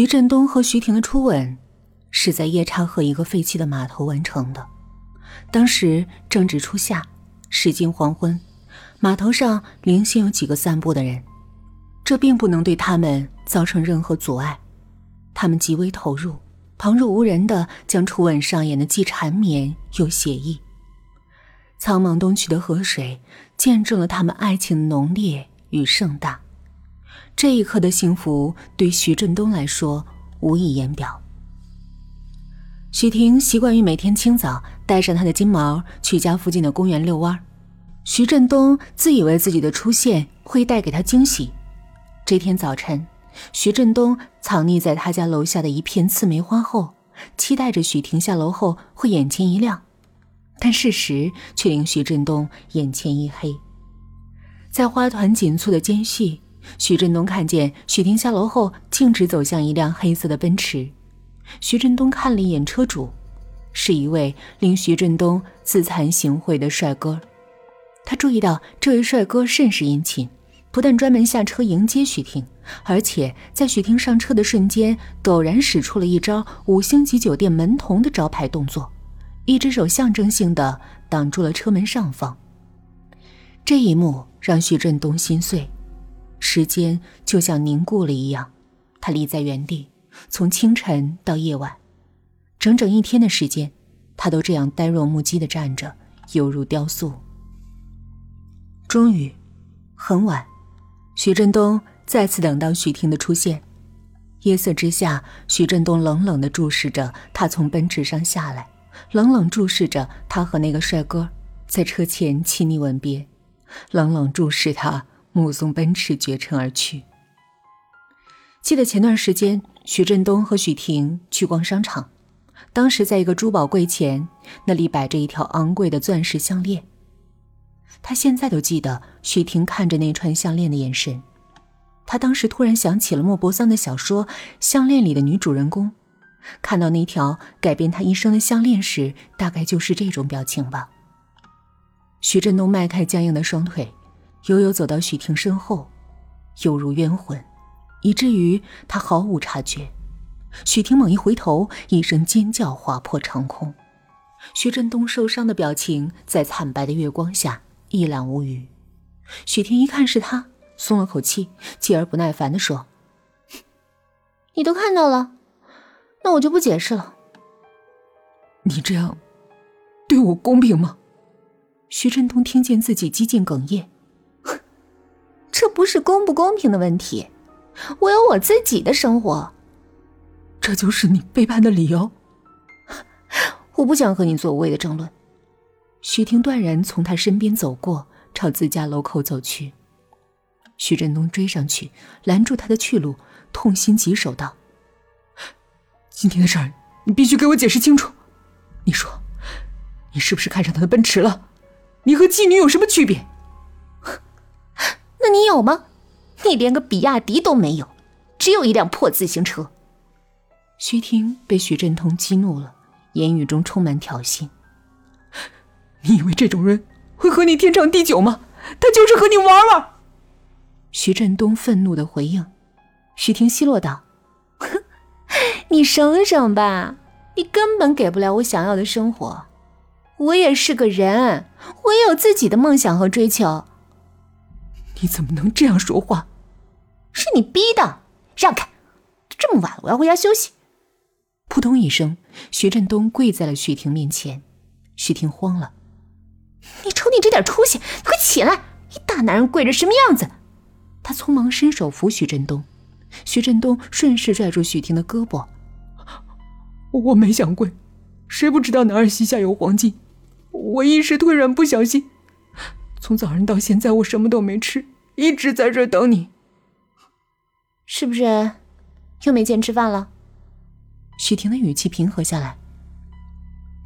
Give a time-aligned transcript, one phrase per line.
[0.00, 1.58] 徐振东和徐婷的初吻
[2.10, 4.66] 是在夜叉河一个废弃的码头完成的。
[5.50, 7.06] 当时正值初夏，
[7.50, 8.40] 时近黄昏，
[8.98, 11.22] 码头上零星有几个散步的人，
[12.02, 14.58] 这并不能对他们造成任何阻碍。
[15.34, 16.34] 他们极为投入，
[16.78, 20.58] 旁若无人的将初吻上演的既缠绵又写意。
[21.78, 23.20] 苍茫东去的河水
[23.58, 26.40] 见证了他们爱情的浓烈与盛大。
[27.40, 30.04] 这一刻的幸福对徐振东来说
[30.40, 31.18] 无以言表。
[32.92, 37.38] 许婷习惯于每天清早带上她的金毛去家附近的公园遛弯
[38.04, 41.50] 徐振东自以为自己的出现会带给他惊喜。
[42.26, 43.06] 这天早晨，
[43.54, 46.92] 徐振东藏匿在他家楼下的一片刺梅花后，
[47.38, 49.80] 期待着许婷下楼后会眼前一亮，
[50.58, 53.56] 但事实却令徐振东眼前一黑。
[54.70, 56.42] 在花团锦簇的间隙。
[56.78, 60.88] 徐振东看见许婷下楼后，径直走向一辆黑色的奔驰。
[61.60, 63.10] 徐振东看了一眼车主，
[63.72, 67.20] 是一位令徐振东自惭形秽的帅哥。
[68.04, 70.28] 他注意到这位帅哥甚是殷勤，
[70.70, 72.44] 不但专门下车迎接许婷，
[72.84, 78.90] 而且在许婷上车的瞬间，陡然使出了一招五星级酒店门童的招牌动作，
[79.44, 82.36] 一只手象征性的挡住了车门上方。
[83.64, 85.68] 这一幕让徐振东心碎。
[86.40, 88.50] 时间就像凝固了一样，
[89.00, 89.88] 他立在原地，
[90.28, 91.72] 从清晨到夜晚，
[92.58, 93.70] 整整一天的时间，
[94.16, 95.94] 他都这样呆若木鸡的站着，
[96.32, 97.12] 犹如雕塑。
[98.88, 99.32] 终于，
[99.94, 100.44] 很晚，
[101.14, 103.62] 徐振东再次等到许婷的出现。
[104.42, 108.66] 夜色之下，徐振东冷冷的注视着他从奔驰上下来，
[109.12, 111.28] 冷冷注视着他和那个帅哥
[111.68, 113.28] 在车前亲昵吻别，
[113.92, 115.06] 冷冷注视他。
[115.32, 117.04] 目送奔驰绝尘而去。
[118.62, 122.10] 记得前段时间，徐振东和许婷去逛商场，
[122.72, 124.28] 当时在一个珠宝柜前，
[124.66, 126.84] 那里摆着一条昂贵的钻石项链。
[128.02, 131.22] 他现在都记得许婷看着那串项链的眼神。
[132.06, 134.26] 他当时突然想起了莫泊桑的小说
[134.58, 135.92] 《项链》里的女主人公，
[136.60, 140.90] 看到那条改变她一生的项链时，大概就是这种表情吧。
[142.20, 143.92] 徐振东迈开僵硬的双腿。
[144.46, 145.88] 悠悠走到许婷身后，
[146.62, 147.42] 犹如冤魂，
[148.02, 149.90] 以至于他毫无察觉。
[150.64, 153.74] 许婷猛一回头，一声尖叫划破长空。
[154.54, 158.66] 徐振东受伤的表情在惨白的月光下一览无余。
[159.44, 160.46] 许婷一看是他，
[160.76, 162.86] 松了口气，继而不耐烦地说
[164.56, 165.32] ：“你都看到了，
[166.24, 167.14] 那我就不解释了。
[168.62, 169.18] 你这样
[170.08, 170.96] 对我公平吗？”
[171.90, 173.90] 徐振东听见自己几近哽咽。
[175.70, 177.28] 这不是公不公平的问题，
[178.00, 179.52] 我有我自己的生活。
[180.60, 182.10] 这就是你背叛的理由？
[183.76, 185.08] 我不想和你做无谓的争论。
[186.02, 189.72] 徐婷断然从他身边走过，朝自家楼口走去。
[190.76, 191.92] 徐振东追上去，
[192.24, 193.14] 拦住他的去路，
[193.52, 194.56] 痛心疾首道
[196.10, 196.72] ：“今天的事儿，
[197.04, 198.10] 你必须给我解释清楚。
[198.84, 199.08] 你说，
[200.12, 201.46] 你是不是看上他的奔驰了？
[202.02, 203.24] 你和妓女有什么区别？”
[205.30, 205.84] 那你有吗？
[206.44, 207.86] 你连个比亚迪都没有，
[208.36, 209.70] 只有一辆破自行车。
[210.76, 212.72] 徐婷被徐振东激怒了，
[213.12, 214.48] 言语中充满挑衅。
[216.02, 216.84] 你以为这种人
[217.16, 218.40] 会和你天长地久吗？
[218.80, 219.90] 他就是和你玩玩。
[220.90, 222.44] 徐振东愤怒的回应。
[223.14, 224.02] 徐婷奚落道
[224.58, 224.82] ：“哼，
[225.68, 226.96] 你省省吧，
[227.36, 229.44] 你根本给不了我想要的生活。
[230.16, 231.48] 我也是个人，
[231.84, 233.66] 我也有自己的梦想和追求。”
[235.00, 236.26] 你怎么能这样说话？
[237.12, 238.00] 是你逼的！
[238.36, 238.68] 让开！
[239.38, 240.52] 这么晚了，我要回家休息。
[241.48, 242.16] 扑通一声，
[242.50, 244.42] 徐振东跪在了许婷面前。
[244.96, 245.72] 许婷慌了
[246.84, 248.62] ：“你瞅你这点出息，你快起来！
[248.94, 250.30] 一大男人跪着什么样子？”
[251.02, 252.62] 他匆忙伸手扶徐振东，
[253.24, 255.46] 徐振东顺势拽住许婷的胳膊
[256.92, 257.72] ：“我没想跪，
[258.28, 259.98] 谁不知道男儿膝下有黄金？
[260.50, 262.10] 我一时突然不小心。”
[263.00, 264.84] 从早上到现在，我什么都没吃，
[265.20, 266.30] 一直在这等你。
[267.84, 268.52] 是不是
[269.24, 270.08] 又没钱吃饭了？
[271.18, 272.56] 许婷的语气平和下来。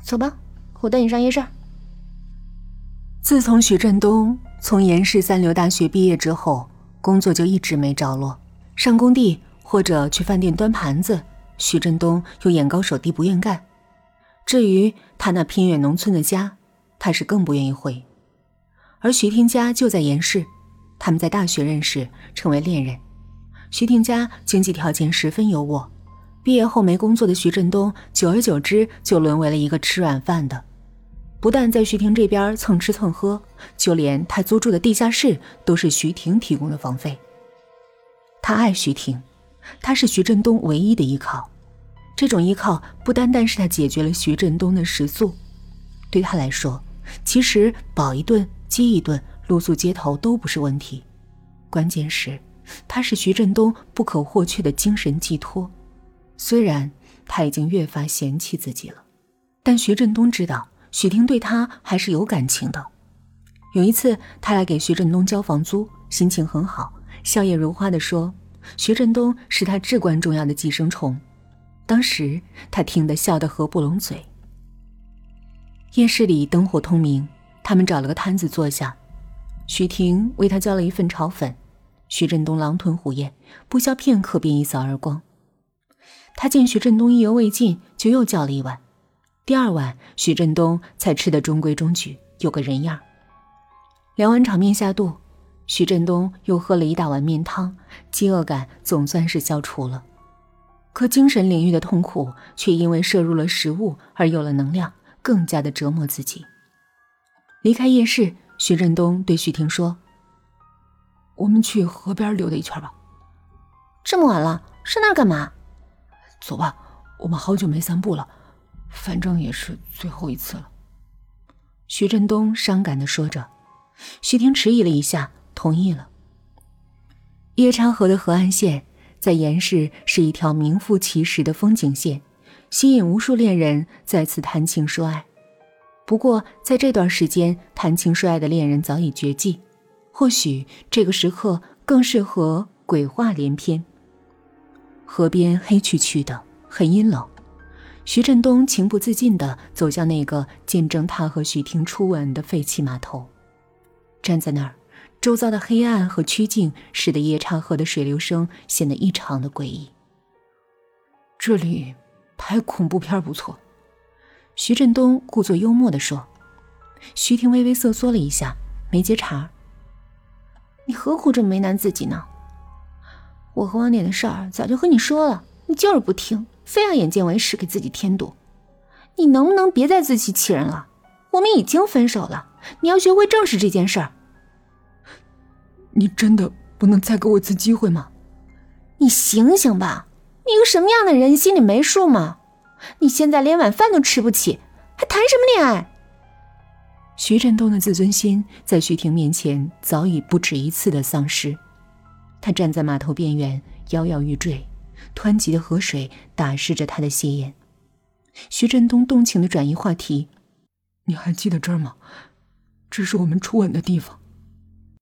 [0.05, 0.37] 走吧，
[0.81, 1.45] 我带你上夜市。
[3.21, 6.71] 自从许振东从延世三流大学毕业之后，
[7.01, 8.39] 工作就一直没着落，
[8.77, 11.21] 上工地或者去饭店端盘子，
[11.59, 13.67] 许振东又眼高手低，不愿干。
[14.47, 16.59] 至于他那偏远农村的家，
[17.01, 18.05] 他是更不愿意回。
[19.01, 20.47] 而徐婷家就在严市，
[21.05, 22.97] 他们在大学认识，成为恋人。
[23.71, 25.87] 徐婷家经济条件十分优渥，
[26.43, 30.65] 毕业后没工作的徐振东，久而久之就沦为了一个吃软饭的。
[31.41, 33.43] 不但在徐婷这边蹭吃蹭喝，
[33.77, 37.19] 就连他租住的地下室都是徐婷提供的房费。
[38.41, 39.23] 他爱徐婷，
[39.83, 41.51] 他是徐振东唯一的依靠。
[42.17, 45.35] 这种依靠不单单是他解决了徐振东的食宿，
[46.11, 46.83] 对他来说，
[47.27, 51.03] 其实饱一顿、饥一顿、露宿街头都不是问题。
[51.71, 52.39] 关键是，
[52.87, 55.71] 他是徐振东不可或缺的精神寄托。
[56.37, 56.91] 虽然
[57.27, 59.03] 他已经越发嫌弃自己了，
[59.63, 62.85] 但徐振东知道许婷对他还是有感情的。
[63.75, 66.93] 有一次，他来给徐振东交房租，心情很好，
[67.23, 68.33] 笑靥如花地说
[68.77, 71.19] ：“徐振东是他至关重要的寄生虫。”
[71.87, 74.25] 当时他听得笑得合不拢嘴。
[75.95, 77.27] 夜市里灯火通明，
[77.63, 78.97] 他们找了个摊子坐下，
[79.67, 81.57] 许婷为他叫了一份炒粉，
[82.09, 83.33] 徐振东狼吞虎咽，
[83.69, 85.23] 不消片刻便一扫而光。
[86.37, 88.79] 他见徐振东意犹未尽，就又叫了一碗。
[89.47, 92.99] 第二碗，徐振东才吃得中规中矩，有个人样。
[94.17, 95.15] 两碗炒面下肚，
[95.67, 97.77] 徐振东又喝了一大碗面汤，
[98.11, 100.05] 饥饿感总算是消除了。
[100.93, 106.45] 可精神领域的痛苦却因为摄入了食物而有了能量，更加的折磨自己。
[107.63, 109.99] 离开夜市，徐振东对徐婷说
[111.37, 112.95] ：“我们去河边溜达一圈吧。”
[114.03, 115.53] 这么晚了，上那儿干嘛？
[116.41, 116.75] 走吧，
[117.19, 118.27] 我们好久没散步了，
[118.89, 120.71] 反正也是最后一次了。
[121.89, 123.51] 徐振东伤感的说着，
[124.23, 126.09] 徐婷迟疑了一下，同意了。
[127.57, 128.87] 夜叉河的河岸线
[129.21, 132.23] 在严市是一条名副其实的风景线，
[132.71, 135.27] 吸引无数恋人在此谈情说爱。
[136.07, 139.61] 不过，在这段时间，谈情说爱的恋人早已绝迹，
[140.13, 143.83] 或许这个时刻更适合鬼话连篇。
[145.07, 147.27] 河边黑黢黢的，很阴冷。
[148.05, 153.27] 徐振东情不自禁地走向那个见证他和许婷初吻的废弃码头，
[154.23, 154.75] 站在那儿，
[155.23, 159.89] 周遭的黑暗和曲径使得夜叉河的水流声显得异常的诡异。
[161.39, 161.95] 这里
[162.37, 163.59] 拍恐怖片不错，
[164.57, 166.27] 徐振东故作幽默地说。
[167.15, 168.57] 徐婷微微瑟缩了一下，
[168.91, 169.51] 没接茬。
[170.87, 172.25] 你何苦这么为难自己呢？
[173.55, 178.35] 我和王典的事儿早就和你说了，你就是不听，非要眼见为实，给自己添堵。
[179.17, 180.87] 你能不能别再自欺欺人了？
[181.33, 182.47] 我们已经分手了，
[182.81, 184.13] 你要学会正视这件事儿。
[185.93, 188.09] 你真的不能再给我一次机会吗？
[188.99, 190.07] 你醒醒吧！
[190.47, 192.39] 你个什么样的人，你心里没数吗？
[192.99, 194.59] 你现在连晚饭都吃不起，
[194.97, 195.91] 还谈什么恋爱？
[197.17, 201.57] 徐振东的自尊心在徐婷面前早已不止一次的丧失。
[202.41, 204.67] 他站在码头边缘，摇摇欲坠，
[205.15, 207.55] 湍急的河水打湿着他的鞋眼。
[208.51, 210.29] 徐振东动情的转移话题
[211.07, 211.95] ：“你还记得这儿吗？
[212.91, 214.19] 这是我们初吻的地方。